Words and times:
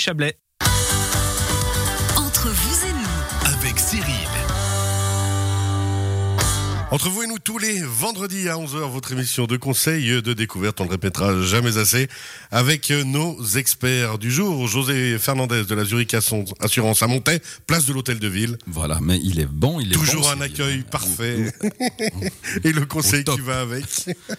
Chablais. 0.00 0.38
Entre 2.16 2.48
vous 2.48 2.86
et 2.86 2.92
nous, 2.92 3.54
avec 3.54 3.78
Cyril. 3.78 4.29
Entre 6.92 7.08
vous 7.08 7.22
et 7.22 7.28
nous 7.28 7.38
tous 7.38 7.58
les 7.58 7.80
vendredis 7.82 8.48
à 8.48 8.54
11h, 8.56 8.90
votre 8.90 9.12
émission 9.12 9.46
de 9.46 9.56
conseil, 9.56 10.20
de 10.22 10.32
découverte, 10.32 10.80
on 10.80 10.84
le 10.86 10.90
répétera 10.90 11.40
jamais 11.40 11.78
assez, 11.78 12.08
avec 12.50 12.90
nos 12.90 13.40
experts 13.46 14.18
du 14.18 14.28
jour. 14.28 14.66
José 14.66 15.16
Fernandez 15.20 15.62
de 15.66 15.74
la 15.76 15.84
Zurich 15.84 16.14
Assurance 16.14 17.02
à 17.02 17.06
Montaix, 17.06 17.40
place 17.68 17.86
de 17.86 17.92
l'hôtel 17.92 18.18
de 18.18 18.26
ville. 18.26 18.58
Voilà, 18.66 18.98
mais 19.00 19.20
il 19.22 19.38
est 19.38 19.46
bon, 19.46 19.78
il 19.78 19.92
est 19.92 19.94
Toujours 19.94 20.22
bon, 20.22 20.30
un 20.30 20.40
accueil 20.40 20.82
parfait. 20.82 21.52
et 22.64 22.72
le 22.72 22.84
conseil 22.86 23.22
qui 23.22 23.40
va 23.40 23.60
avec. 23.60 23.84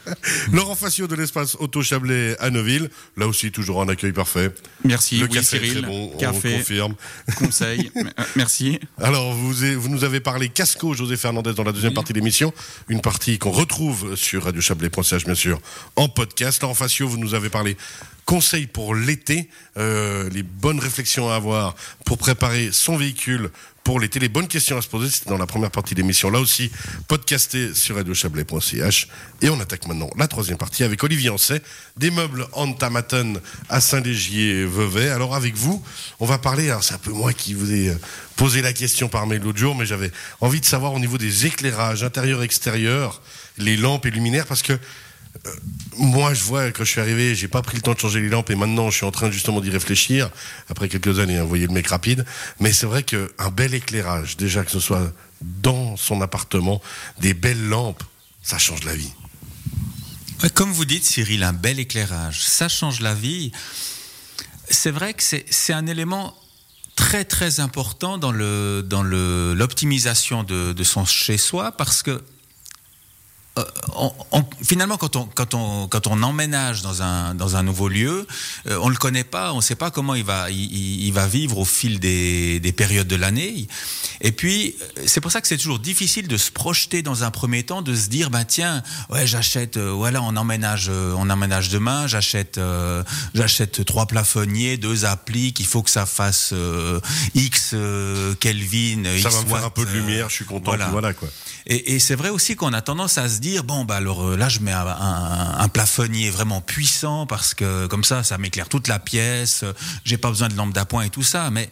Laurent 0.51 0.75
Facio 0.75 1.07
de 1.07 1.15
l'espace 1.15 1.55
Auto 1.57 1.81
Chablais 1.81 2.35
à 2.41 2.49
Neuville. 2.49 2.89
Là 3.15 3.27
aussi, 3.27 3.53
toujours 3.53 3.81
un 3.81 3.87
accueil 3.87 4.11
parfait. 4.11 4.51
Merci, 4.83 5.19
Le 5.19 5.27
oui, 5.27 5.35
café 5.35 5.55
est 5.55 5.59
Cyril. 5.59 5.71
très 5.83 5.87
bon, 5.89 6.11
on 6.13 6.17
confirme. 6.33 6.95
conseil. 7.37 7.91
Euh, 8.01 8.23
Merci. 8.35 8.79
Alors, 8.97 9.33
vous, 9.33 9.53
vous 9.53 9.89
nous 9.89 10.03
avez 10.03 10.19
parlé 10.19 10.49
Casco, 10.49 10.93
José 10.93 11.17
Fernandez, 11.17 11.53
dans 11.53 11.63
la 11.63 11.71
deuxième 11.71 11.93
partie 11.93 12.13
de 12.13 12.17
l'émission. 12.17 12.40
Une 12.89 13.01
partie 13.01 13.37
qu'on 13.37 13.51
retrouve 13.51 14.15
sur 14.15 14.43
radiochablais.ch, 14.43 15.25
bien 15.25 15.35
sûr, 15.35 15.59
en 15.95 16.09
podcast. 16.09 16.61
Laurent 16.61 16.73
Facio, 16.73 17.07
vous 17.07 17.17
nous 17.17 17.33
avez 17.33 17.49
parlé 17.49 17.77
conseils 18.25 18.67
pour 18.67 18.95
l'été, 18.95 19.49
euh, 19.77 20.29
les 20.29 20.43
bonnes 20.43 20.79
réflexions 20.79 21.29
à 21.29 21.35
avoir 21.35 21.75
pour 22.05 22.17
préparer 22.17 22.71
son 22.71 22.97
véhicule 22.97 23.51
pour 23.91 23.99
l'été, 23.99 24.19
les 24.19 24.29
bonnes 24.29 24.47
questions 24.47 24.77
à 24.77 24.81
se 24.81 24.87
poser. 24.87 25.09
C'était 25.09 25.29
dans 25.29 25.37
la 25.37 25.45
première 25.45 25.69
partie 25.69 25.95
de 25.95 25.99
l'émission. 25.99 26.29
Là 26.29 26.39
aussi, 26.39 26.71
podcasté 27.09 27.73
sur 27.73 27.97
radiochablais.ch. 27.97 29.09
Et 29.41 29.49
on 29.49 29.59
attaque 29.59 29.85
maintenant 29.85 30.09
la 30.15 30.29
troisième 30.29 30.57
partie 30.57 30.85
avec 30.85 31.03
Olivier 31.03 31.29
Ancet, 31.29 31.61
des 31.97 32.09
meubles 32.09 32.47
Antamaton 32.53 33.33
à 33.67 33.81
Saint-Légier-Vevey. 33.81 35.09
Alors, 35.09 35.35
avec 35.35 35.55
vous, 35.55 35.83
on 36.21 36.25
va 36.25 36.37
parler, 36.37 36.69
alors 36.69 36.85
c'est 36.85 36.93
un 36.93 36.99
peu 36.99 37.11
moi 37.11 37.33
qui 37.33 37.53
vous 37.53 37.69
ai 37.73 37.89
euh, 37.89 37.95
posé 38.37 38.61
la 38.61 38.71
question 38.71 39.09
par 39.09 39.27
mail 39.27 39.41
l'autre 39.41 39.59
jour, 39.59 39.75
mais 39.75 39.85
j'avais 39.85 40.11
envie 40.39 40.61
de 40.61 40.65
savoir 40.65 40.93
au 40.93 40.99
niveau 40.99 41.17
des 41.17 41.45
éclairages 41.47 42.05
intérieur-extérieur, 42.05 43.21
les 43.57 43.75
lampes 43.75 44.05
et 44.05 44.11
luminaires, 44.11 44.47
parce 44.47 44.61
que 44.61 44.79
moi, 45.97 46.33
je 46.33 46.43
vois, 46.43 46.71
quand 46.71 46.83
je 46.83 46.91
suis 46.91 47.01
arrivé, 47.01 47.35
j'ai 47.35 47.47
pas 47.47 47.61
pris 47.61 47.75
le 47.75 47.81
temps 47.81 47.93
de 47.93 47.99
changer 47.99 48.21
les 48.21 48.29
lampes 48.29 48.49
et 48.49 48.55
maintenant, 48.55 48.89
je 48.89 48.97
suis 48.97 49.05
en 49.05 49.11
train 49.11 49.31
justement 49.31 49.61
d'y 49.61 49.69
réfléchir, 49.69 50.29
après 50.69 50.89
quelques 50.89 51.19
années, 51.19 51.37
hein, 51.37 51.43
vous 51.43 51.49
voyez 51.49 51.67
le 51.67 51.73
mec 51.73 51.87
rapide. 51.87 52.25
Mais 52.59 52.71
c'est 52.71 52.85
vrai 52.85 53.03
qu'un 53.03 53.49
bel 53.51 53.73
éclairage, 53.73 54.37
déjà 54.37 54.63
que 54.63 54.71
ce 54.71 54.79
soit 54.79 55.11
dans 55.41 55.97
son 55.97 56.21
appartement, 56.21 56.81
des 57.19 57.33
belles 57.33 57.67
lampes, 57.67 58.03
ça 58.41 58.57
change 58.57 58.83
la 58.83 58.95
vie. 58.95 59.11
Comme 60.53 60.71
vous 60.71 60.85
dites, 60.85 61.03
Cyril, 61.03 61.43
un 61.43 61.53
bel 61.53 61.79
éclairage, 61.79 62.41
ça 62.43 62.67
change 62.67 62.99
la 62.99 63.13
vie. 63.13 63.51
C'est 64.69 64.91
vrai 64.91 65.13
que 65.13 65.21
c'est 65.21 65.73
un 65.73 65.85
élément 65.85 66.35
très 66.95 67.25
très 67.25 67.59
important 67.59 68.17
dans 68.17 68.31
le 68.31 68.83
dans 68.85 69.03
le 69.03 69.53
l'optimisation 69.53 70.43
de, 70.43 70.73
de 70.73 70.83
son 70.83 71.05
chez 71.05 71.37
soi 71.37 71.71
parce 71.71 72.03
que 72.03 72.11
euh, 72.11 72.19
on- 73.95 74.13
on- 74.31 74.43
finalement, 74.63 74.97
quand 74.97 75.15
on, 75.15 75.25
quand, 75.25 75.53
on, 75.53 75.87
quand 75.87 76.07
on 76.07 76.21
emménage 76.23 76.81
dans 76.81 77.01
un, 77.01 77.35
dans 77.35 77.55
un 77.55 77.63
nouveau 77.63 77.87
lieu, 77.89 78.27
euh, 78.67 78.77
on 78.81 78.87
ne 78.87 78.91
le 78.93 78.97
connaît 78.97 79.23
pas, 79.23 79.53
on 79.53 79.57
ne 79.57 79.61
sait 79.61 79.75
pas 79.75 79.91
comment 79.91 80.15
il 80.15 80.23
va, 80.23 80.49
il, 80.49 80.57
il- 80.57 81.05
il 81.07 81.13
va 81.13 81.27
vivre 81.27 81.57
au 81.57 81.65
fil 81.65 81.99
des, 81.99 82.59
des 82.59 82.71
périodes 82.71 83.07
de 83.07 83.15
l'année. 83.15 83.67
Et 84.21 84.31
puis, 84.31 84.75
euh, 84.97 85.03
c'est 85.07 85.21
pour 85.21 85.31
ça 85.31 85.41
que 85.41 85.47
c'est 85.47 85.57
toujours 85.57 85.79
difficile 85.79 86.27
de 86.27 86.37
se 86.37 86.51
projeter 86.51 87.01
dans 87.01 87.23
un 87.23 87.31
premier 87.31 87.63
temps, 87.63 87.81
de 87.81 87.95
se 87.95 88.07
dire, 88.07 88.29
bah 88.29 88.45
tiens, 88.45 88.83
ouais, 89.09 89.25
j'achète, 89.27 89.77
euh, 89.77 89.89
voilà, 89.91 90.21
on 90.21 90.35
emménage, 90.35 90.87
euh, 90.89 91.13
on 91.17 91.29
emménage 91.29 91.69
demain, 91.69 92.07
j'achète, 92.07 92.57
euh, 92.57 93.03
j'achète 93.33 93.83
trois 93.85 94.05
plafonniers, 94.05 94.77
deux 94.77 95.05
applis, 95.05 95.53
qu'il 95.53 95.65
faut 95.65 95.81
que 95.83 95.89
ça 95.89 96.05
fasse 96.05 96.51
euh, 96.53 96.99
X 97.35 97.71
euh, 97.73 98.35
Kelvin, 98.35 99.03
Ça 99.05 99.15
X 99.15 99.23
va 99.35 99.41
me 99.43 99.47
faire 99.47 99.65
un 99.65 99.69
peu 99.69 99.85
de 99.85 99.89
euh, 99.89 99.93
lumière, 99.93 100.29
je 100.29 100.35
suis 100.35 100.45
content, 100.45 100.71
voilà. 100.91 101.13
quoi. 101.13 101.27
Et, 101.67 101.93
et 101.95 101.99
c'est 101.99 102.15
vrai 102.15 102.29
aussi 102.29 102.55
qu'on 102.55 102.73
a 102.73 102.81
tendance 102.81 103.17
à 103.17 103.29
se 103.29 103.37
dire 103.39 103.50
bon 103.59 103.85
bah 103.85 103.97
alors 103.97 104.23
euh, 104.29 104.37
là 104.37 104.49
je 104.49 104.59
mets 104.59 104.71
un, 104.71 104.85
un- 104.87 105.59
un 105.59 105.67
plafonnier 105.67 106.29
vraiment 106.29 106.61
puissant 106.61 107.25
parce 107.25 107.53
que 107.53 107.87
comme 107.87 108.03
ça 108.03 108.23
ça 108.23 108.37
m'éclaire 108.37 108.69
toute 108.69 108.87
la 108.87 108.99
pièce, 108.99 109.63
euh, 109.63 109.73
j'ai 110.05 110.17
pas 110.17 110.29
besoin 110.29 110.47
de 110.47 110.55
lampe 110.55 110.73
d'appoint 110.73 111.03
et 111.03 111.09
tout 111.09 111.23
ça, 111.23 111.49
mais 111.51 111.69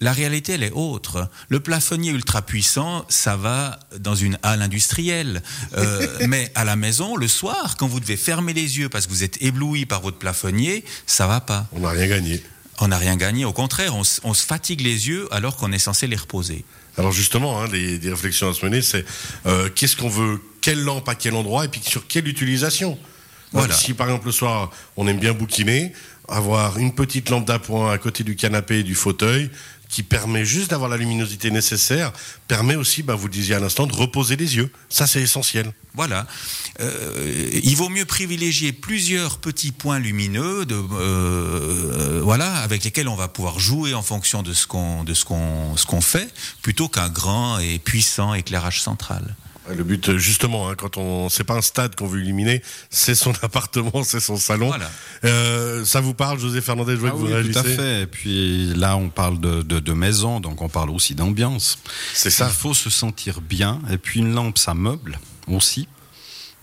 la 0.00 0.12
réalité, 0.12 0.54
elle 0.54 0.64
est 0.64 0.72
autre. 0.72 1.30
Le 1.48 1.60
plafonnier 1.60 2.10
ultra 2.10 2.42
puissant, 2.42 3.04
ça 3.08 3.36
va 3.36 3.78
dans 4.00 4.16
une 4.16 4.38
halle 4.42 4.60
industrielle. 4.60 5.40
Euh, 5.76 6.06
mais 6.28 6.50
à 6.56 6.64
la 6.64 6.74
maison, 6.74 7.16
le 7.16 7.28
soir, 7.28 7.76
quand 7.78 7.86
vous 7.86 8.00
devez 8.00 8.16
fermer 8.16 8.52
les 8.54 8.78
yeux 8.78 8.88
parce 8.88 9.06
que 9.06 9.12
vous 9.12 9.22
êtes 9.22 9.40
ébloui 9.40 9.86
par 9.86 10.00
votre 10.00 10.18
plafonnier, 10.18 10.84
ça 11.06 11.28
va 11.28 11.40
pas. 11.40 11.68
On 11.72 11.78
n'a 11.80 11.90
rien 11.90 12.08
gagné. 12.08 12.42
On 12.80 12.88
n'a 12.88 12.98
rien 12.98 13.14
gagné. 13.16 13.44
Au 13.44 13.52
contraire, 13.52 13.94
on 13.94 14.02
se 14.34 14.44
fatigue 14.44 14.80
les 14.80 15.06
yeux 15.06 15.28
alors 15.32 15.56
qu'on 15.56 15.70
est 15.70 15.78
censé 15.78 16.08
les 16.08 16.16
reposer. 16.16 16.64
Alors 16.96 17.12
justement, 17.12 17.60
hein, 17.60 17.68
des 17.68 18.10
réflexions 18.10 18.48
à 18.48 18.54
se 18.54 18.64
mener, 18.64 18.82
c'est 18.82 19.04
euh, 19.46 19.68
qu'est-ce 19.74 19.96
qu'on 19.96 20.08
veut, 20.08 20.40
quelle 20.60 20.82
lampe 20.82 21.08
à 21.08 21.14
quel 21.14 21.34
endroit, 21.34 21.64
et 21.64 21.68
puis 21.68 21.80
sur 21.82 22.06
quelle 22.06 22.28
utilisation? 22.28 22.98
Voilà. 23.52 23.74
Si 23.74 23.94
par 23.94 24.08
exemple 24.08 24.26
le 24.26 24.32
soir, 24.32 24.70
on 24.96 25.06
aime 25.06 25.18
bien 25.18 25.32
bouquiner, 25.32 25.92
avoir 26.28 26.78
une 26.78 26.92
petite 26.92 27.30
lampe 27.30 27.46
d'appoint 27.46 27.92
à 27.92 27.98
côté 27.98 28.24
du 28.24 28.36
canapé 28.36 28.80
et 28.80 28.82
du 28.82 28.94
fauteuil, 28.94 29.50
qui 29.88 30.02
permet 30.02 30.44
juste 30.44 30.70
d'avoir 30.70 30.90
la 30.90 30.96
luminosité 30.96 31.50
nécessaire, 31.50 32.12
permet 32.48 32.74
aussi, 32.74 33.02
bah, 33.02 33.14
vous 33.14 33.26
le 33.26 33.32
disiez 33.32 33.54
à 33.54 33.60
l'instant, 33.60 33.86
de 33.86 33.94
reposer 33.94 34.36
les 34.36 34.56
yeux. 34.56 34.70
Ça, 34.88 35.06
c'est 35.06 35.22
essentiel. 35.22 35.72
Voilà. 35.94 36.26
Euh, 36.80 37.50
il 37.62 37.76
vaut 37.76 37.88
mieux 37.88 38.04
privilégier 38.04 38.72
plusieurs 38.72 39.38
petits 39.38 39.72
points 39.72 39.98
lumineux, 39.98 40.66
de, 40.66 40.74
euh, 40.74 42.20
voilà, 42.22 42.56
avec 42.56 42.82
lesquels 42.84 43.08
on 43.08 43.14
va 43.14 43.28
pouvoir 43.28 43.60
jouer 43.60 43.94
en 43.94 44.02
fonction 44.02 44.42
de 44.42 44.52
ce 44.52 44.66
qu'on 44.66 45.04
ce 45.06 45.86
qu'on 45.86 46.00
fait, 46.00 46.32
plutôt 46.62 46.88
qu'un 46.88 47.08
grand 47.08 47.58
et 47.58 47.78
puissant 47.78 48.34
éclairage 48.34 48.82
central. 48.82 49.36
Le 49.70 49.82
but, 49.82 50.16
justement, 50.18 50.68
hein, 50.68 50.74
quand 50.76 50.98
on, 50.98 51.28
c'est 51.30 51.44
pas 51.44 51.54
un 51.54 51.62
stade 51.62 51.94
qu'on 51.96 52.06
veut 52.06 52.20
illuminer, 52.20 52.62
c'est 52.90 53.14
son 53.14 53.32
appartement, 53.42 54.02
c'est 54.04 54.20
son 54.20 54.36
salon. 54.36 54.66
Voilà. 54.68 54.90
Euh, 55.24 55.84
ça 55.84 56.00
vous 56.00 56.12
parle, 56.14 56.38
José 56.38 56.60
Fernandez, 56.60 56.92
je 56.92 56.98
vois 56.98 57.10
Ah 57.10 57.12
que 57.12 57.16
vous 57.18 57.26
réagissez. 57.26 57.52
tout 57.52 57.58
à 57.60 57.62
fait. 57.64 58.02
Et 58.02 58.06
puis 58.06 58.66
là, 58.74 58.96
on 58.96 59.08
parle 59.08 59.40
de, 59.40 59.62
de, 59.62 59.80
de 59.80 59.92
maison, 59.92 60.40
donc 60.40 60.60
on 60.60 60.68
parle 60.68 60.90
aussi 60.90 61.14
d'ambiance. 61.14 61.78
C'est 62.12 62.30
ça. 62.30 62.46
Il 62.48 62.54
faut 62.54 62.74
se 62.74 62.90
sentir 62.90 63.40
bien. 63.40 63.80
Et 63.90 63.96
puis 63.96 64.20
une 64.20 64.34
lampe, 64.34 64.58
ça 64.58 64.74
meuble 64.74 65.18
aussi. 65.46 65.88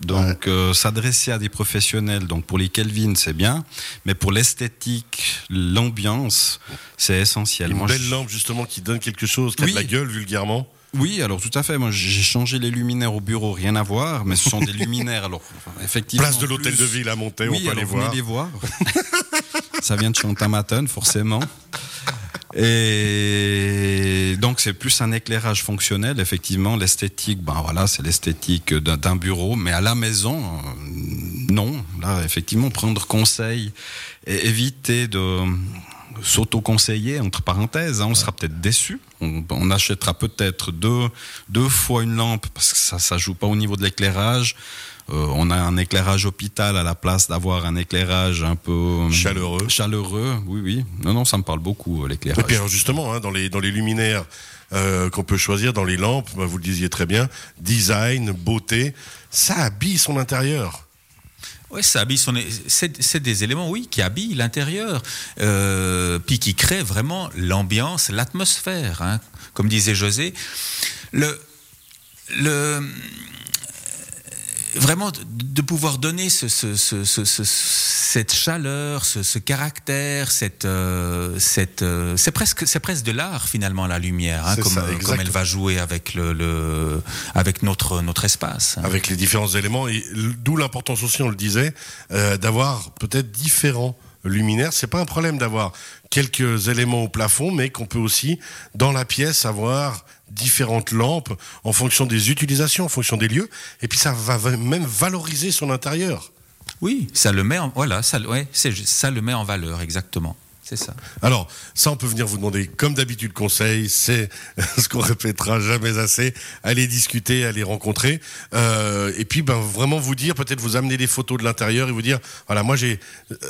Donc 0.00 0.48
euh, 0.48 0.72
s'adresser 0.74 1.30
à 1.30 1.38
des 1.38 1.48
professionnels, 1.48 2.26
donc 2.26 2.44
pour 2.44 2.58
les 2.58 2.68
Kelvin, 2.68 3.14
c'est 3.14 3.32
bien, 3.34 3.64
mais 4.04 4.14
pour 4.14 4.32
l'esthétique, 4.32 5.22
l'ambiance, 5.48 6.58
c'est 6.96 7.20
essentiel. 7.20 7.70
Une 7.70 7.76
Moi, 7.76 7.86
belle 7.86 8.02
je- 8.02 8.10
lampe, 8.10 8.28
justement, 8.28 8.64
qui 8.64 8.80
donne 8.80 8.98
quelque 8.98 9.26
chose, 9.26 9.54
qui 9.54 9.62
a 9.62 9.66
de 9.66 9.74
la 9.74 9.84
gueule, 9.84 10.08
vulgairement. 10.08 10.66
Oui, 10.94 11.22
alors 11.22 11.40
tout 11.40 11.50
à 11.54 11.62
fait. 11.62 11.78
Moi, 11.78 11.90
j'ai 11.90 12.22
changé 12.22 12.58
les 12.58 12.70
luminaires 12.70 13.14
au 13.14 13.20
bureau, 13.20 13.52
rien 13.52 13.76
à 13.76 13.82
voir, 13.82 14.24
mais 14.24 14.36
ce 14.36 14.50
sont 14.50 14.60
des 14.60 14.72
luminaires. 14.82 15.24
Alors, 15.24 15.40
effectivement. 15.82 16.26
Place 16.26 16.38
de 16.38 16.46
l'hôtel 16.46 16.76
de 16.76 16.84
ville 16.84 17.08
à 17.08 17.16
Montaix, 17.16 17.48
Oui, 17.48 17.60
on 17.62 17.64
peut 17.64 17.70
alors 17.78 17.84
voir. 17.86 18.14
les 18.14 18.20
voir. 18.20 18.48
Ça 19.82 19.96
vient 19.96 20.10
de 20.10 20.16
Chantamaton, 20.16 20.86
forcément. 20.86 21.40
Et 22.54 24.36
donc 24.38 24.60
c'est 24.60 24.74
plus 24.74 25.00
un 25.00 25.10
éclairage 25.12 25.62
fonctionnel, 25.62 26.20
effectivement. 26.20 26.76
L'esthétique, 26.76 27.42
ben 27.42 27.60
voilà, 27.64 27.86
c'est 27.86 28.02
l'esthétique 28.02 28.74
d'un 28.74 28.98
d'un 28.98 29.16
bureau, 29.16 29.56
mais 29.56 29.72
à 29.72 29.80
la 29.80 29.94
maison, 29.94 30.38
euh, 30.44 31.48
non. 31.50 31.82
Là, 32.02 32.22
effectivement, 32.24 32.68
prendre 32.70 33.06
conseil 33.06 33.72
et 34.26 34.46
éviter 34.48 35.08
de 35.08 35.40
s'auto-conseiller, 36.22 37.20
entre 37.20 37.42
parenthèses, 37.42 38.00
hein, 38.00 38.06
on 38.10 38.14
sera 38.14 38.32
peut-être 38.32 38.60
déçu. 38.60 39.00
On, 39.20 39.44
on 39.50 39.70
achètera 39.70 40.14
peut-être 40.14 40.72
deux, 40.72 41.08
deux 41.48 41.68
fois 41.68 42.02
une 42.02 42.16
lampe 42.16 42.46
parce 42.54 42.72
que 42.72 42.78
ça, 42.78 42.98
ça 42.98 43.18
joue 43.18 43.34
pas 43.34 43.46
au 43.46 43.56
niveau 43.56 43.76
de 43.76 43.82
l'éclairage. 43.82 44.56
Euh, 45.10 45.26
on 45.34 45.50
a 45.50 45.56
un 45.56 45.76
éclairage 45.76 46.26
hôpital 46.26 46.76
à 46.76 46.82
la 46.84 46.94
place 46.94 47.28
d'avoir 47.28 47.66
un 47.66 47.74
éclairage 47.76 48.44
un 48.44 48.54
peu 48.54 48.72
euh, 48.72 49.10
Chaleureux. 49.10 49.66
Chaleureux, 49.68 50.36
oui, 50.46 50.60
oui. 50.62 50.84
Non, 51.04 51.12
non, 51.12 51.24
ça 51.24 51.36
me 51.38 51.42
parle 51.42 51.58
beaucoup 51.58 52.02
euh, 52.02 52.06
Et 52.06 52.10
l'éclairage. 52.10 52.44
puis 52.46 52.56
alors 52.56 52.68
justement, 52.68 53.12
hein, 53.12 53.18
dans, 53.20 53.30
les, 53.32 53.48
dans 53.48 53.58
les 53.58 53.72
luminaires 53.72 54.24
euh, 54.72 55.10
qu'on 55.10 55.24
peut 55.24 55.36
choisir, 55.36 55.72
dans 55.72 55.84
les 55.84 55.96
lampes, 55.96 56.30
bah, 56.36 56.46
vous 56.46 56.56
le 56.56 56.62
disiez 56.62 56.88
très 56.88 57.04
bien, 57.04 57.28
design, 57.60 58.30
beauté, 58.30 58.94
ça 59.30 59.56
habille 59.56 59.98
son 59.98 60.18
intérieur. 60.18 60.81
Oui, 61.72 61.82
ça 61.82 62.00
habille 62.00 62.18
son. 62.18 62.34
C'est 62.68 63.20
des 63.20 63.44
éléments, 63.44 63.70
oui, 63.70 63.88
qui 63.90 64.02
habillent 64.02 64.34
l'intérieur, 64.34 65.02
euh, 65.40 66.18
puis 66.18 66.38
qui 66.38 66.54
créent 66.54 66.82
vraiment 66.82 67.30
l'ambiance, 67.34 68.10
l'atmosphère. 68.10 69.00
hein. 69.00 69.20
Comme 69.54 69.68
disait 69.68 69.94
José, 69.94 70.34
vraiment 74.74 75.10
de, 75.10 75.62
pouvoir 75.62 75.98
donner 75.98 76.28
ce, 76.30 76.48
ce- 76.48 76.74
ce- 76.76 77.04
ce- 77.04 77.24
ce- 77.24 77.42
cette 77.44 78.32
chaleur, 78.34 79.04
ce, 79.04 79.22
ce 79.22 79.38
caractère, 79.38 80.30
cette, 80.30 80.64
euh, 80.64 81.38
cette, 81.38 81.82
euh, 81.82 82.16
c'est 82.16 82.30
presque, 82.32 82.66
c'est 82.66 82.80
presque 82.80 83.04
de 83.04 83.12
l'art 83.12 83.48
finalement 83.48 83.86
la 83.86 83.98
lumière, 83.98 84.46
hein, 84.46 84.56
comme, 84.56 84.72
ça, 84.72 84.80
euh, 84.84 84.98
comme 84.98 85.20
elle 85.20 85.30
va 85.30 85.44
jouer 85.44 85.78
avec 85.78 86.14
le, 86.14 86.32
le- 86.32 87.02
avec 87.34 87.62
notre 87.62 88.02
notre 88.02 88.24
espace. 88.24 88.76
hein. 88.78 88.82
avec 88.84 89.08
les 89.08 89.16
différents 89.16 89.48
éléments, 89.48 89.88
et 89.88 90.04
d'où 90.38 90.56
l'importance 90.56 91.02
aussi, 91.02 91.22
on 91.22 91.28
le 91.28 91.36
disait, 91.36 91.74
euh, 92.12 92.36
d'avoir 92.36 92.90
peut-être 92.92 93.30
différents 93.30 93.96
luminaire. 94.24 94.72
C'est 94.72 94.86
pas 94.86 95.00
un 95.00 95.04
problème 95.04 95.36
d'avoir 95.36 95.72
quelques 96.08 96.68
éléments 96.68 97.02
au 97.02 97.08
plafond, 97.08 97.50
mais 97.50 97.70
qu'on 97.70 97.86
peut 97.86 97.98
aussi 97.98 98.38
dans 98.76 98.92
la 98.92 99.04
pièce 99.04 99.44
avoir 99.46 100.04
différentes 100.32 100.92
lampes 100.92 101.32
en 101.64 101.72
fonction 101.72 102.06
des 102.06 102.30
utilisations, 102.30 102.84
en 102.84 102.88
fonction 102.88 103.16
des 103.16 103.28
lieux, 103.28 103.48
et 103.82 103.88
puis 103.88 103.98
ça 103.98 104.12
va 104.12 104.38
même 104.56 104.84
valoriser 104.84 105.52
son 105.52 105.70
intérieur. 105.70 106.32
Oui, 106.80 107.08
ça 107.12 107.32
le 107.32 107.44
met 107.44 107.58
en 107.58 107.70
voilà, 107.74 108.02
ça, 108.02 108.20
ouais, 108.20 108.46
ça 108.52 109.10
le 109.10 109.22
met 109.22 109.34
en 109.34 109.44
valeur 109.44 109.80
exactement. 109.80 110.36
C'est 110.64 110.76
ça. 110.76 110.94
Alors, 111.22 111.48
ça, 111.74 111.90
on 111.90 111.96
peut 111.96 112.06
venir 112.06 112.26
vous 112.26 112.36
demander, 112.36 112.68
comme 112.68 112.94
d'habitude, 112.94 113.32
conseil, 113.32 113.88
c'est 113.88 114.30
ce 114.78 114.88
qu'on 114.88 115.00
répétera 115.00 115.60
jamais 115.60 115.98
assez, 115.98 116.32
allez 116.62 116.86
discuter, 116.86 117.44
allez 117.44 117.64
rencontrer, 117.64 118.20
euh, 118.54 119.12
et 119.18 119.24
puis 119.24 119.42
ben, 119.42 119.60
vraiment 119.60 119.98
vous 119.98 120.14
dire, 120.14 120.34
peut-être 120.34 120.60
vous 120.60 120.76
amener 120.76 120.96
des 120.96 121.08
photos 121.08 121.38
de 121.38 121.44
l'intérieur 121.44 121.88
et 121.88 121.92
vous 121.92 122.00
dire, 122.00 122.20
voilà, 122.46 122.62
moi 122.62 122.76
j'ai 122.76 123.00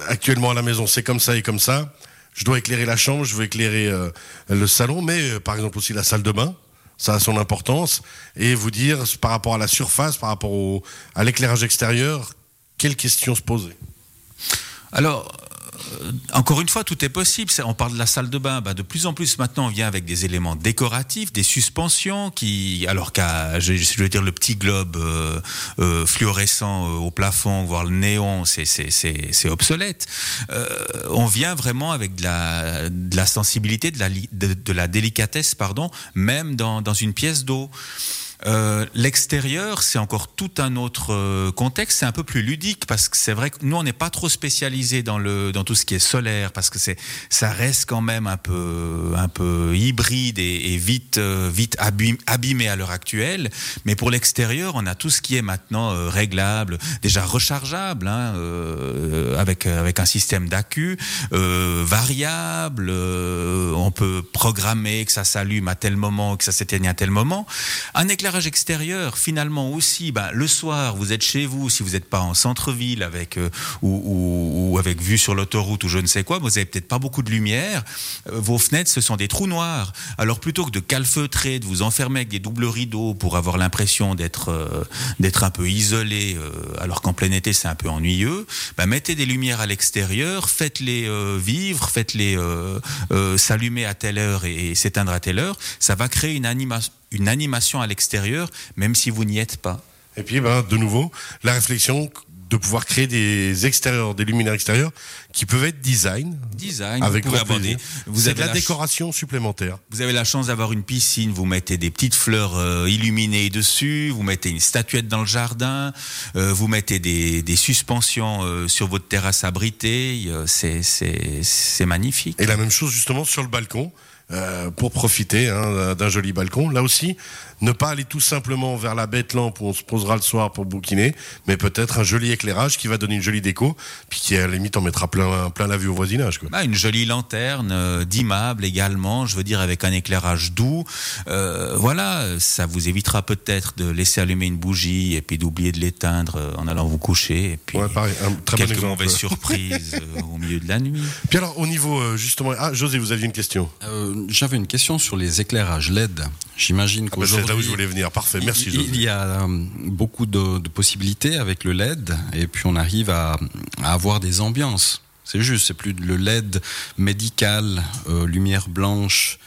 actuellement 0.09 0.51
à 0.51 0.55
la 0.55 0.63
maison, 0.63 0.87
c'est 0.87 1.03
comme 1.03 1.21
ça 1.21 1.37
et 1.37 1.43
comme 1.43 1.59
ça, 1.59 1.95
je 2.35 2.45
dois 2.45 2.59
éclairer 2.59 2.87
la 2.87 2.97
chambre, 2.97 3.25
je 3.25 3.37
veux 3.37 3.45
éclairer 3.45 3.89
euh, 3.89 4.11
le 4.49 4.67
salon, 4.67 5.03
mais 5.03 5.33
euh, 5.33 5.39
par 5.39 5.55
exemple 5.55 5.77
aussi 5.79 5.93
la 5.93 6.03
salle 6.03 6.23
de 6.23 6.33
bain, 6.33 6.57
ça 7.03 7.15
a 7.15 7.19
son 7.19 7.37
importance, 7.37 8.01
et 8.37 8.55
vous 8.55 8.71
dire 8.71 9.03
par 9.21 9.33
rapport 9.33 9.57
à 9.57 9.59
la 9.59 9.67
surface, 9.67 10.17
par 10.17 10.29
rapport 10.29 10.53
au, 10.53 10.85
à 11.17 11.25
l'éclairage 11.25 11.65
extérieur, 11.65 12.31
quelles 12.79 12.95
questions 12.95 13.35
se 13.35 13.43
poser? 13.43 13.77
Alors, 14.93 15.37
encore 16.33 16.61
une 16.61 16.69
fois, 16.69 16.85
tout 16.85 17.05
est 17.05 17.09
possible. 17.09 17.51
On 17.65 17.75
parle 17.75 17.93
de 17.93 17.99
la 17.99 18.07
salle 18.07 18.31
de 18.31 18.39
bain. 18.39 18.61
Bah, 18.61 18.75
de 18.75 18.83
plus 18.83 19.07
en 19.07 19.15
plus 19.15 19.39
maintenant, 19.39 19.67
on 19.67 19.69
vient 19.69 19.87
avec 19.87 20.05
des 20.05 20.25
éléments 20.25 20.57
décoratifs, 20.57 21.33
des 21.33 21.43
suspensions 21.43 22.31
qui, 22.31 22.87
alors 22.89 23.13
qu'à, 23.13 23.61
je, 23.61 23.73
veux 23.99 24.09
dire, 24.09 24.23
le 24.23 24.33
petit 24.33 24.57
globe 24.57 24.97
euh, 24.97 25.41
euh, 25.79 26.07
fluorescent 26.07 26.89
au 26.97 27.11
plafond, 27.11 27.65
voire 27.65 27.85
le 27.85 27.91
néon, 27.91 28.45
c'est 28.45 29.49
obsolète. 29.49 30.07
on 31.11 31.27
vient 31.27 31.55
vraiment 31.55 31.93
avec 31.93 32.15
de 32.15 32.23
la, 32.23 32.89
de 32.89 33.17
la 33.17 33.27
sensibilité, 33.27 33.91
de 33.91 33.99
la, 33.99 34.09
de, 34.09 34.73
la 34.73 34.89
délicatesse, 34.89 35.55
pardon, 35.55 35.91
même 36.15 36.57
dans, 36.57 36.83
dans 36.83 36.95
une 36.95 37.13
pièce 37.13 37.45
d'eau. 37.45 37.71
Euh, 38.47 38.87
l'extérieur, 38.95 39.83
c'est 39.83 39.99
encore 39.99 40.29
tout 40.29 40.51
un 40.59 40.77
autre 40.77 41.13
euh, 41.13 41.53
contexte. 41.53 41.99
C'est 41.99 42.07
un 42.07 42.13
peu 42.13 42.25
plus 42.25 42.43
ludique 42.43 42.87
parce 42.87 43.09
que 43.09 43.17
c'est 43.17 43.33
vrai 43.33 43.51
que 43.51 43.59
nous, 43.63 43.77
on 43.77 43.83
n'est 43.83 43.93
pas 43.93 44.11
trop 44.11 44.29
spécialisé 44.29 45.03
dans 45.03 45.19
le 45.19 45.53
dans 45.53 45.65
tout 45.65 45.75
ce 45.75 45.85
qui 45.85 45.95
est 45.95 46.01
solaire 46.01 46.53
parce 46.53 46.71
que 46.71 46.79
c'est 46.79 46.97
ça 47.31 47.51
reste 47.51 47.87
quand 47.87 48.01
même 48.01 48.27
un 48.27 48.37
peu 48.37 49.13
un 49.17 49.29
peu 49.29 49.77
hybride 49.77 50.39
et, 50.39 50.77
vite 50.77 51.19
euh, 51.19 51.51
vite 51.53 51.77
abîmé 52.27 52.69
à 52.69 52.77
l'heure 52.77 52.91
actuelle. 52.91 53.51
Mais 53.85 53.95
pour 53.95 54.11
l'extérieur, 54.11 54.73
on 54.75 54.87
a 54.87 54.95
tout 54.95 55.11
ce 55.11 55.23
qui 55.23 55.37
est 55.37 55.43
maintenant 55.43 55.93
réglable, 56.09 56.79
déjà 57.03 57.25
rechargeable, 57.25 58.09
hein, 58.09 58.35
avec 59.39 59.67
avec 59.67 60.01
un 60.01 60.05
système 60.05 60.49
d'accu 60.49 60.99
variable. 61.31 62.91
on 62.91 63.91
peut 63.91 64.23
programmer 64.33 65.05
que 65.05 65.13
ça 65.13 65.25
s'allume 65.25 65.69
à 65.69 65.75
tel 65.75 65.97
moment, 65.97 66.37
que 66.37 66.45
ça 66.45 66.53
s'éteigne 66.53 66.89
à 66.89 66.95
tel 66.95 67.11
moment. 67.11 67.47
Un 67.95 68.09
extérieur, 68.41 69.19
finalement 69.19 69.71
aussi, 69.71 70.13
bah, 70.13 70.31
le 70.33 70.47
soir, 70.47 70.97
vous 70.97 71.13
êtes 71.13 71.23
chez 71.23 71.47
vous, 71.47 71.71
si 71.71 71.83
vous 71.83 71.91
n'êtes 71.91 72.09
pas 72.09 72.21
en 72.21 72.35
centre-ville 72.35 73.03
avec 73.03 73.37
euh, 73.37 73.51
ou, 73.83 74.77
avec 74.79 75.01
vue 75.01 75.19
sur 75.19 75.35
l'autoroute 75.35 75.85
ou 75.85 75.89
je 75.89 75.99
ne 75.99 76.07
sais 76.07 76.25
quoi, 76.25 76.39
vous 76.39 76.59
avez 76.59 76.65
peut-être 76.65 76.89
pas 76.89 76.99
beaucoup 76.99 77.23
de 77.23 77.31
lumière. 77.31 77.85
Euh, 78.29 78.39
vos 78.41 78.59
fenêtres, 78.59 78.91
ce 78.91 79.01
sont 79.01 79.17
des 79.17 79.29
trous 79.29 79.47
noirs. 79.47 79.93
Alors 80.19 80.41
plutôt 80.41 80.65
que 80.65 80.71
de 80.71 80.81
calfeutrer, 80.81 81.59
de 81.59 81.67
vous 81.67 81.83
enfermer 81.83 82.21
avec 82.21 82.29
des 82.29 82.39
doubles 82.39 82.65
rideaux 82.65 83.15
pour 83.15 83.37
avoir 83.37 83.59
l'impression 83.59 84.15
d'être 84.15 84.49
euh, 84.49 84.85
d'être 85.21 85.45
un 85.45 85.51
peu 85.51 85.69
isolé, 85.69 86.37
alors 86.81 87.03
qu'en 87.03 87.13
plein 87.13 87.31
été 87.31 87.53
c'est 87.53 87.69
un 87.69 87.75
peu 87.75 87.89
ennuyeux, 87.89 88.47
bah, 88.77 88.87
mettez 88.87 89.15
des 89.15 89.27
lumières 89.27 89.61
à 89.61 89.67
l'extérieur, 89.67 90.49
faites-les 90.49 91.09
vivre, 91.39 91.89
faites-les 91.89 92.39
s'allumer 93.37 93.85
à 93.85 93.95
telle 93.95 94.19
heure 94.19 94.45
et 94.45 94.75
s'éteindre 94.75 95.13
à 95.13 95.21
telle 95.21 95.39
heure. 95.39 95.57
Ça 95.79 95.95
va 95.95 96.09
créer 96.09 96.35
une 96.35 96.47
animation 96.47 96.93
une 97.13 97.29
animation 97.29 97.81
à 97.81 97.87
l'extérieur, 97.87 98.51
même 98.77 98.95
si 98.95 99.11
vous 99.11 99.25
n'y 99.25 99.39
êtes 99.39 99.57
pas. 99.57 99.81
Et 100.17 100.23
puis, 100.23 100.41
ben, 100.41 100.63
de 100.63 100.77
nouveau, 100.77 101.11
la 101.43 101.53
réflexion 101.53 102.11
de 102.53 102.59
pouvoir 102.59 102.85
créer 102.85 103.07
des 103.07 103.65
extérieurs, 103.65 104.15
des 104.15 104.27
luminaires 104.27 104.53
extérieurs 104.53 104.91
qui 105.33 105.47
peuvent 105.47 105.65
être 105.65 105.81
design. 105.81 106.39
Design. 106.55 107.03
Avec 107.03 107.25
vous 107.25 107.33
pouvez 107.47 107.79
Vous 108.07 108.29
avez 108.29 108.35
de 108.35 108.41
la, 108.41 108.49
décoration 108.49 109.11
supplémentaire. 109.11 109.79
Vous 109.91 110.03
avez 110.03 110.13
la 110.13 110.25
chance 110.25 110.49
d'avoir 110.49 110.71
une 110.71 110.83
piscine, 110.83 111.33
vous 111.33 111.47
mettez 111.47 111.79
des 111.79 111.91
petites 111.91 112.15
fleurs 112.15 112.57
euh, 112.57 112.91
illuminées 112.91 113.49
dessus, 113.49 114.11
vous 114.11 114.23
mettez 114.23 114.51
une 114.51 114.61
statuette 114.61 115.09
dans 115.09 115.21
le 115.21 115.27
jardin, 115.27 115.95
euh, 116.37 116.53
vous 116.53 116.69
mettez 116.69 116.99
des, 116.99 117.41
des 117.41 117.57
suspensions 117.57 118.43
euh, 118.43 118.69
sur 118.69 118.87
votre 118.87 119.09
terrasse 119.09 119.45
abritée. 119.45 120.31
c'est 120.47 120.83
c'est 120.83 121.87
magnifique. 121.87 122.39
Et 122.39 122.45
la 122.45 122.59
même 122.59 122.71
chose 122.71 122.93
justement 122.93 123.25
sur 123.25 123.43
le 123.43 123.49
balcon. 123.49 123.91
Euh, 124.33 124.71
pour 124.71 124.93
profiter 124.93 125.49
hein, 125.49 125.95
d'un 125.95 126.09
joli 126.09 126.33
balcon. 126.33 126.71
Là 126.71 126.83
aussi, 126.83 127.17
ne 127.63 127.71
pas 127.71 127.91
aller 127.91 128.05
tout 128.05 128.21
simplement 128.21 128.77
vers 128.77 128.95
la 128.95 129.07
bête 129.07 129.35
lampe 129.35 129.61
où 129.61 129.67
on 129.67 129.73
se 129.73 129.85
posera 129.85 130.17
le 130.17 130.23
soir 130.23 130.53
pour 130.53 130.67
bouquiner, 130.67 131.15
mais 131.47 131.57
peut-être 131.57 132.01
un 132.01 132.03
joli 132.03 132.33
éclairage 132.33 132.77
qui 132.77 132.89
va 132.89 132.99
donner 132.99 133.15
une 133.15 133.23
jolie 133.23 133.41
déco, 133.41 133.77
puis 134.11 134.21
qui 134.21 134.37
à 134.37 134.49
la 134.49 134.55
limite 134.55 134.77
en 134.77 134.81
mettra 134.81 135.09
plein, 135.09 135.49
plein 135.51 135.69
la 135.69 135.77
vue 135.77 135.89
au 135.89 135.95
voisinage. 135.95 136.39
Quoi. 136.39 136.49
Bah, 136.51 136.65
une 136.65 136.75
jolie 136.75 137.05
lanterne 137.05 137.71
euh, 137.71 138.05
d'immeuble 138.05 138.65
également, 138.65 139.27
je 139.27 139.37
veux 139.37 139.45
dire 139.45 139.61
avec 139.61 139.85
un 139.85 139.93
éclairage 139.93 140.53
doux. 140.53 140.85
Euh, 141.29 141.77
voilà, 141.77 142.27
ça 142.41 142.67
vous 142.67 142.89
évitera 142.89 143.23
peut-être 143.23 143.75
de 143.77 143.89
laisser 143.89 144.21
allumer 144.21 144.47
une 144.47 144.57
bougie 144.57 145.15
et 145.15 145.23
puis 145.23 145.39
d'oublier 145.39 145.71
de 145.71 145.79
l'éteindre 145.79 146.37
euh, 146.37 146.55
en 146.59 146.67
allant 146.67 146.87
vous 146.87 146.99
coucher. 146.99 147.53
Et 147.53 147.59
puis 147.65 147.79
ouais, 147.79 147.89
pareil, 147.89 148.15
un 148.25 148.33
très 148.45 148.57
quelques 148.57 148.81
bon 148.81 148.89
mauvaises 148.89 149.15
surprises 149.15 150.01
au 150.35 150.39
milieu 150.39 150.59
de 150.59 150.67
la 150.67 150.81
nuit. 150.81 151.01
Puis 151.29 151.39
alors 151.39 151.57
au 151.59 151.67
niveau 151.69 152.17
justement, 152.17 152.53
ah 152.59 152.73
José, 152.73 152.99
vous 152.99 153.13
aviez 153.13 153.27
une 153.27 153.33
question. 153.33 153.71
J'avais 154.29 154.57
une 154.57 154.67
question 154.67 154.99
sur 154.99 155.17
les 155.17 155.41
éclairages 155.41 155.91
LED. 155.91 156.25
J'imagine 156.57 157.09
ah, 157.11 157.15
qu'aujourd'hui 157.15 157.55
où 157.55 157.63
je 157.63 157.69
voulais 157.69 157.87
venir. 157.87 158.11
Parfait, 158.11 158.41
merci. 158.45 158.71
Il, 158.71 159.01
y 159.01 159.09
a 159.09 159.23
euh, 159.23 159.47
beaucoup 159.87 160.27
de, 160.27 160.59
possibilités 160.69 161.37
avec 161.37 161.65
le 161.65 161.73
LED, 161.73 162.17
et 162.33 162.47
puis 162.47 162.63
on 162.67 162.77
arrive 162.77 163.11
à, 163.11 163.37
avoir 163.83 164.21
des 164.21 164.41
ambiances. 164.41 165.03
C'est 165.25 165.41
juste, 165.41 165.67
c'est 165.67 165.75
plus 165.75 165.93
le 165.93 166.17
LED 166.17 166.61
médical, 166.99 167.83
euh, 168.09 168.27
lumière 168.27 168.69
blanche. 168.69 169.39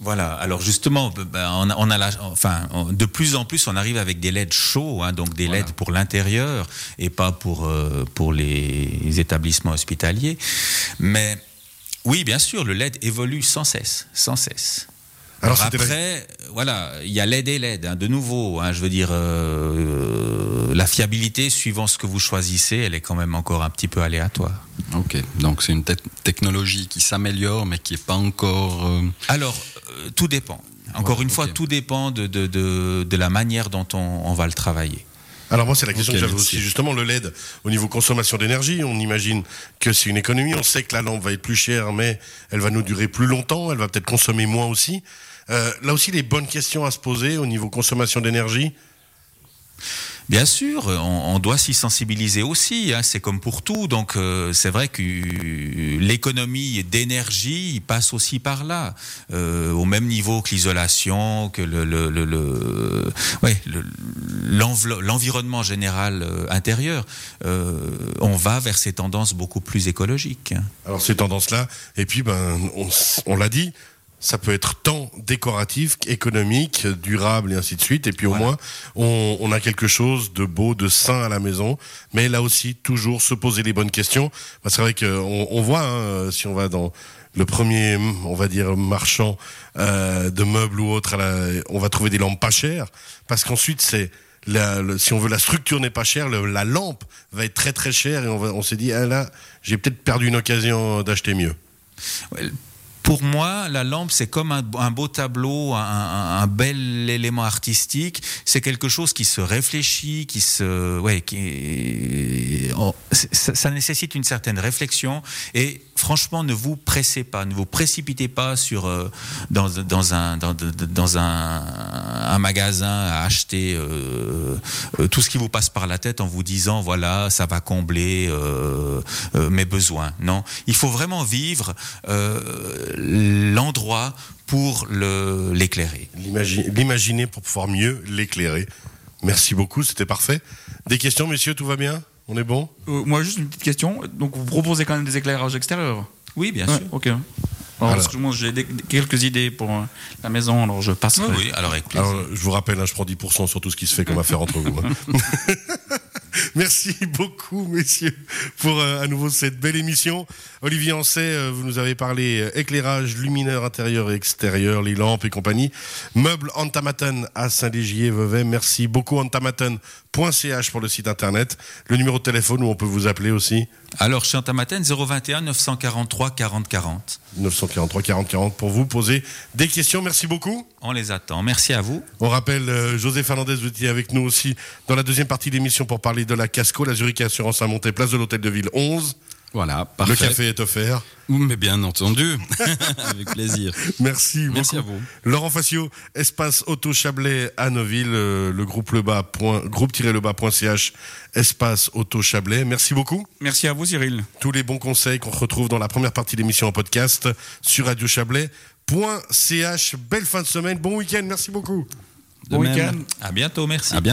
Voilà. 0.00 0.34
Alors 0.34 0.60
justement, 0.60 1.12
ben, 1.32 1.50
on 1.76 1.90
a, 1.90 2.10
enfin, 2.22 2.68
de 2.90 3.06
plus 3.06 3.36
en 3.36 3.44
plus, 3.44 3.66
on 3.68 3.76
arrive 3.76 3.96
avec 3.96 4.20
des 4.20 4.30
LED 4.30 4.52
chauds, 4.52 5.02
hein, 5.02 5.12
donc 5.12 5.34
des 5.34 5.46
LED 5.46 5.72
pour 5.72 5.92
l'intérieur 5.92 6.66
et 6.98 7.10
pas 7.10 7.32
pour 7.32 7.66
euh, 7.66 8.04
pour 8.14 8.32
les 8.32 9.20
établissements 9.20 9.72
hospitaliers. 9.72 10.36
Mais 10.98 11.38
oui, 12.04 12.24
bien 12.24 12.38
sûr, 12.38 12.64
le 12.64 12.74
LED 12.74 12.98
évolue 13.02 13.42
sans 13.42 13.64
cesse, 13.64 14.06
sans 14.12 14.36
cesse. 14.36 14.88
Alors, 15.42 15.60
après, 15.62 16.26
voilà, 16.52 16.92
il 17.04 17.10
y 17.10 17.20
a 17.20 17.26
l'aide 17.26 17.48
et 17.48 17.58
l'aide. 17.58 17.84
Hein, 17.84 17.96
de 17.96 18.06
nouveau, 18.06 18.60
hein, 18.60 18.72
je 18.72 18.80
veux 18.80 18.88
dire, 18.88 19.08
euh, 19.10 20.72
la 20.74 20.86
fiabilité, 20.86 21.50
suivant 21.50 21.86
ce 21.86 21.98
que 21.98 22.06
vous 22.06 22.18
choisissez, 22.18 22.76
elle 22.78 22.94
est 22.94 23.00
quand 23.00 23.14
même 23.14 23.34
encore 23.34 23.62
un 23.62 23.70
petit 23.70 23.88
peu 23.88 24.00
aléatoire. 24.00 24.66
Ok, 24.94 25.16
donc 25.40 25.62
c'est 25.62 25.72
une 25.72 25.84
technologie 25.84 26.88
qui 26.88 27.00
s'améliore, 27.00 27.66
mais 27.66 27.78
qui 27.78 27.94
n'est 27.94 27.98
pas 27.98 28.14
encore. 28.14 28.86
Euh, 28.86 29.02
Alors, 29.28 29.56
euh, 29.90 30.10
tout 30.16 30.28
dépend. 30.28 30.62
Encore 30.94 31.20
une 31.22 31.30
fois, 31.30 31.48
tout 31.48 31.66
dépend 31.66 32.10
de, 32.10 32.26
de, 32.26 32.46
de, 32.46 33.16
la 33.16 33.28
manière 33.28 33.68
dont 33.68 33.86
on, 33.94 33.98
on 33.98 34.34
va 34.34 34.46
le 34.46 34.52
travailler. 34.52 35.04
Alors 35.54 35.66
moi, 35.66 35.76
c'est 35.76 35.86
la 35.86 35.92
question 35.92 36.12
que 36.12 36.18
j'avais 36.18 36.34
aussi. 36.34 36.58
Justement, 36.60 36.92
le 36.92 37.04
LED, 37.04 37.32
au 37.62 37.70
niveau 37.70 37.86
consommation 37.86 38.36
d'énergie, 38.36 38.82
on 38.82 38.98
imagine 38.98 39.44
que 39.78 39.92
c'est 39.92 40.10
une 40.10 40.16
économie. 40.16 40.52
On 40.56 40.64
sait 40.64 40.82
que 40.82 40.94
la 40.94 41.00
lampe 41.00 41.22
va 41.22 41.32
être 41.32 41.42
plus 41.42 41.54
chère, 41.54 41.92
mais 41.92 42.18
elle 42.50 42.58
va 42.58 42.70
nous 42.70 42.82
durer 42.82 43.06
plus 43.06 43.26
longtemps. 43.26 43.70
Elle 43.70 43.78
va 43.78 43.86
peut-être 43.86 44.04
consommer 44.04 44.46
moins 44.46 44.66
aussi. 44.66 45.04
Euh, 45.50 45.70
là 45.82 45.92
aussi, 45.92 46.10
les 46.10 46.24
bonnes 46.24 46.48
questions 46.48 46.84
à 46.84 46.90
se 46.90 46.98
poser 46.98 47.38
au 47.38 47.46
niveau 47.46 47.70
consommation 47.70 48.20
d'énergie. 48.20 48.72
Bien 50.28 50.46
sûr, 50.46 50.86
on, 50.86 51.38
doit 51.38 51.58
s'y 51.58 51.74
sensibiliser 51.74 52.42
aussi. 52.42 52.94
Hein, 52.94 53.02
c'est 53.02 53.20
comme 53.20 53.40
pour 53.40 53.60
tout. 53.60 53.88
Donc, 53.88 54.16
euh, 54.16 54.54
c'est 54.54 54.70
vrai 54.70 54.88
que 54.88 55.02
l'économie 55.02 56.82
d'énergie 56.84 57.82
passe 57.86 58.14
aussi 58.14 58.38
par 58.38 58.64
là, 58.64 58.94
euh, 59.32 59.70
au 59.72 59.84
même 59.84 60.06
niveau 60.06 60.40
que 60.40 60.50
l'isolation, 60.50 61.50
que 61.50 61.60
le, 61.60 61.84
le, 61.84 62.08
le, 62.08 63.12
ouais, 63.42 63.60
l'environnement 65.02 65.62
général 65.62 66.26
intérieur. 66.48 67.04
on 67.44 68.36
va 68.36 68.60
vers 68.60 68.78
ces 68.78 68.94
tendances 68.94 69.34
beaucoup 69.34 69.60
plus 69.60 69.88
écologiques. 69.88 70.54
Alors 70.86 71.02
ces 71.02 71.16
tendances-là, 71.16 71.68
et 71.96 72.06
puis 72.06 72.22
ben, 72.22 72.58
on, 72.76 72.88
on 73.26 73.36
l'a 73.36 73.48
dit, 73.48 73.72
ça 74.24 74.38
peut 74.38 74.54
être 74.54 74.74
tant 74.76 75.10
décoratif, 75.18 75.98
économique, 76.06 76.86
durable 76.86 77.52
et 77.52 77.56
ainsi 77.56 77.76
de 77.76 77.82
suite. 77.82 78.06
Et 78.06 78.12
puis 78.12 78.26
au 78.26 78.32
moins, 78.34 78.56
on, 78.96 79.52
a 79.52 79.60
quelque 79.60 79.86
chose 79.86 80.32
de 80.32 80.46
beau, 80.46 80.74
de 80.74 80.88
sain 80.88 81.22
à 81.22 81.28
la 81.28 81.40
maison. 81.40 81.76
Mais 82.14 82.30
là 82.30 82.40
aussi, 82.40 82.74
toujours 82.74 83.20
se 83.20 83.34
poser 83.34 83.62
les 83.62 83.74
bonnes 83.74 83.90
questions. 83.90 84.30
Bah, 84.64 84.70
c'est 84.70 84.80
vrai 84.80 84.94
qu'on 84.94 85.46
on 85.50 85.60
voit, 85.60 85.82
hein, 85.82 86.30
si 86.30 86.46
on 86.46 86.54
va 86.54 86.68
dans 86.68 86.90
le 87.36 87.44
premier, 87.44 87.96
on 88.24 88.34
va 88.34 88.48
dire, 88.48 88.76
marchand 88.78 89.36
euh, 89.76 90.30
de 90.30 90.42
meubles 90.44 90.80
ou 90.80 90.90
autre, 90.90 91.16
on 91.68 91.78
va 91.78 91.88
trouver 91.90 92.08
des 92.08 92.18
lampes 92.18 92.40
pas 92.40 92.50
chères. 92.50 92.86
Parce 93.28 93.44
qu'ensuite, 93.44 93.82
c'est 93.82 94.10
la, 94.46 94.80
le- 94.80 94.96
si 94.96 95.12
on 95.12 95.18
veut 95.18 95.28
la 95.28 95.38
structure 95.38 95.80
n'est 95.80 95.90
pas 95.90 96.04
chère, 96.04 96.30
le- 96.30 96.46
la 96.46 96.64
lampe 96.64 97.04
va 97.32 97.44
être 97.44 97.54
très 97.54 97.74
très 97.74 97.92
chère 97.92 98.24
et 98.24 98.28
on, 98.28 98.38
va- 98.38 98.52
on 98.54 98.62
s'est 98.62 98.76
dit 98.76 98.92
ah 98.92 99.04
là 99.06 99.28
j'ai 99.62 99.76
peut-être 99.78 100.02
perdu 100.02 100.28
une 100.28 100.36
occasion 100.36 101.02
d'acheter 101.02 101.34
mieux. 101.34 101.54
Pour 103.04 103.22
moi, 103.22 103.68
la 103.68 103.84
lampe, 103.84 104.10
c'est 104.10 104.28
comme 104.28 104.50
un, 104.50 104.90
beau 104.90 105.08
tableau, 105.08 105.74
un, 105.74 106.46
bel 106.46 107.08
élément 107.10 107.44
artistique. 107.44 108.22
C'est 108.46 108.62
quelque 108.62 108.88
chose 108.88 109.12
qui 109.12 109.26
se 109.26 109.42
réfléchit, 109.42 110.26
qui 110.26 110.40
se, 110.40 110.98
ouais, 110.98 111.20
qui, 111.20 112.70
c'est- 113.12 113.34
ça, 113.34 113.54
ça 113.54 113.70
nécessite 113.70 114.14
une 114.14 114.24
certaine 114.24 114.58
réflexion. 114.58 115.22
Et 115.52 115.82
franchement, 116.04 116.44
ne 116.44 116.52
vous 116.52 116.76
pressez 116.76 117.24
pas, 117.24 117.46
ne 117.46 117.54
vous 117.54 117.64
précipitez 117.64 118.28
pas 118.28 118.56
euh, 118.72 119.08
dans, 119.50 120.14
un 120.14 122.38
magasin 122.38 122.86
à 122.86 123.24
acheter 123.24 123.74
euh, 123.74 124.58
euh, 125.00 125.08
tout 125.08 125.22
ce 125.22 125.30
qui 125.30 125.38
vous 125.38 125.48
passe 125.48 125.70
par 125.70 125.86
la 125.86 125.96
tête 125.96 126.20
en 126.20 126.26
vous 126.26 126.42
disant 126.42 126.82
voilà, 126.82 127.30
ça 127.30 127.46
va 127.46 127.60
combler 127.60 128.30
mes 129.50 129.64
besoins. 129.64 130.12
Non, 130.20 130.44
il 130.66 130.74
faut 130.74 130.90
vraiment 130.90 131.24
vivre 131.24 131.74
l'endroit 132.98 134.14
pour 134.46 134.86
l'éclairer. 134.90 136.10
L'imagi- 136.18 136.70
L'imaginer 136.70 137.26
pour 137.26 137.42
pouvoir 137.42 137.66
mieux 137.66 138.04
l'éclairer. 138.06 138.66
Merci 139.22 139.54
beaucoup, 139.54 139.82
c'était 139.82 140.04
parfait. 140.04 140.42
Des 140.86 140.98
questions, 140.98 141.26
messieurs, 141.26 141.54
tout 141.54 141.64
va 141.64 141.76
bien? 141.76 142.02
On 142.28 142.36
est 142.38 142.44
bon 142.44 142.68
Euh, 142.88 143.02
moi, 143.04 143.22
juste 143.22 143.38
une 143.38 143.48
petite 143.48 143.62
question. 143.62 144.00
Donc, 144.14 144.36
vous 144.36 144.44
proposez 144.44 144.84
quand 144.84 144.94
même 144.94 145.04
des 145.04 145.16
éclairages 145.16 145.54
extérieurs 145.56 146.04
Oui, 146.36 146.52
bien 146.52 146.66
Ouais, 146.66 146.76
sûr. 146.78 146.86
Ok. 146.92 147.06
Alors, 147.80 147.96
parce 147.96 148.08
que 148.08 148.16
moi, 148.16 148.32
j'ai 148.32 148.50
des- 148.52 148.64
quelques 148.88 149.24
idées 149.24 149.50
pour 149.50 149.70
euh, 149.70 149.82
la 150.22 150.28
maison, 150.30 150.62
alors 150.62 150.80
je 150.80 150.92
passe. 150.92 151.18
Oui, 151.18 151.34
oui, 151.36 151.50
alors 151.54 151.72
avec 151.72 151.84
plaisir. 151.84 152.08
Alors, 152.08 152.22
je 152.32 152.40
vous 152.40 152.50
rappelle, 152.52 152.80
hein, 152.80 152.86
je 152.86 152.94
prends 152.94 153.04
10% 153.04 153.46
sur 153.46 153.60
tout 153.60 153.70
ce 153.70 153.76
qui 153.76 153.86
se 153.86 153.94
fait 153.94 154.04
comme 154.06 154.18
affaire 154.18 154.40
entre 154.40 154.58
vous. 154.58 154.78
hein. 154.78 155.12
Merci 156.54 156.94
beaucoup, 157.06 157.66
messieurs, 157.66 158.16
pour 158.58 158.80
euh, 158.80 159.02
à 159.02 159.06
nouveau 159.06 159.28
cette 159.28 159.58
belle 159.58 159.76
émission. 159.76 160.26
Olivier 160.62 160.92
Ancet, 160.92 161.20
euh, 161.20 161.50
vous 161.52 161.64
nous 161.64 161.78
avez 161.78 161.94
parlé 161.94 162.40
euh, 162.40 162.58
éclairage, 162.58 163.16
lumineur 163.16 163.64
intérieur 163.64 164.10
et 164.10 164.14
extérieur, 164.14 164.82
les 164.82 164.94
lampes 164.94 165.24
et 165.24 165.30
compagnie. 165.30 165.70
Meubles 166.14 166.50
Antamaten 166.54 167.28
à 167.34 167.50
Saint-Légier-Vevey. 167.50 168.44
Merci 168.44 168.88
beaucoup, 168.88 169.18
antamaten.ch 169.18 170.70
pour 170.70 170.80
le 170.80 170.88
site 170.88 171.08
internet. 171.08 171.56
Le 171.88 171.96
numéro 171.96 172.18
de 172.18 172.24
téléphone 172.24 172.62
où 172.62 172.66
on 172.66 172.74
peut 172.74 172.84
vous 172.84 173.06
appeler 173.06 173.30
aussi. 173.30 173.68
Alors, 173.98 174.24
Chantamaten 174.24 174.82
021 174.82 175.42
943 175.42 176.30
40 176.30 176.68
40. 176.68 177.20
943 177.36 178.02
40 178.02 178.28
40 178.28 178.56
pour 178.56 178.70
vous 178.70 178.86
poser 178.86 179.22
des 179.54 179.68
questions. 179.68 180.02
Merci 180.02 180.26
beaucoup. 180.26 180.66
On 180.82 180.92
les 180.92 181.10
attend. 181.10 181.42
Merci 181.42 181.72
à 181.72 181.80
vous. 181.80 182.02
On 182.20 182.28
rappelle, 182.28 182.68
euh, 182.68 182.98
José 182.98 183.22
Fernandez, 183.22 183.54
vous 183.54 183.68
étiez 183.68 183.88
avec 183.88 184.12
nous 184.12 184.22
aussi 184.22 184.56
dans 184.88 184.96
la 184.96 185.02
deuxième 185.02 185.26
partie 185.26 185.50
de 185.50 185.54
l'émission 185.54 185.84
pour 185.84 186.00
parler 186.00 186.24
de 186.24 186.34
la 186.34 186.48
Casco, 186.48 186.84
la 186.84 186.94
Zurich 186.94 187.20
Assurance 187.20 187.62
à 187.62 187.66
Monté, 187.66 187.92
place 187.92 188.10
de 188.10 188.16
l'Hôtel 188.16 188.40
de 188.40 188.50
Ville 188.50 188.68
11. 188.72 189.16
Voilà, 189.54 189.84
parfait. 189.84 190.12
Le 190.12 190.18
café 190.18 190.48
est 190.48 190.58
offert. 190.60 191.02
Mais 191.28 191.56
bien 191.56 191.82
entendu, 191.84 192.36
avec 193.08 193.30
plaisir. 193.30 193.72
Merci. 194.00 194.48
Merci 194.52 194.76
beaucoup. 194.76 194.90
à 194.90 194.94
vous. 194.94 195.00
Laurent 195.24 195.48
Facio, 195.48 195.88
espace 196.14 196.62
Auto 196.66 196.92
Chablais 196.92 197.50
à 197.56 197.70
Neuville, 197.70 198.10
euh, 198.12 198.52
le 198.52 198.64
groupe 198.66 198.90
lebas 198.90 199.22
point- 199.22 199.60
groupe-lebas.ch, 199.64 200.92
espace 201.34 201.90
Auto 201.94 202.20
Chablais. 202.20 202.64
Merci 202.66 202.92
beaucoup. 202.92 203.26
Merci 203.40 203.68
à 203.68 203.72
vous, 203.72 203.86
Cyril. 203.86 204.22
Tous 204.40 204.52
les 204.52 204.62
bons 204.64 204.76
conseils 204.78 205.18
qu'on 205.18 205.30
retrouve 205.30 205.68
dans 205.70 205.78
la 205.78 205.88
première 205.88 206.12
partie 206.12 206.36
de 206.36 206.42
l'émission 206.42 206.66
en 206.66 206.72
podcast 206.72 207.26
sur 207.62 207.86
radiochablais.ch. 207.86 209.96
Belle 210.10 210.26
fin 210.26 210.42
de 210.42 210.46
semaine, 210.46 210.76
bon 210.78 210.96
week-end, 210.96 211.22
merci 211.24 211.50
beaucoup. 211.50 211.86
De 212.50 212.56
Bon 212.56 212.60
week-end. 212.60 212.92
À 213.22 213.32
bientôt. 213.32 213.66
Merci. 213.66 213.94
À 213.94 214.00
bientôt. 214.00 214.02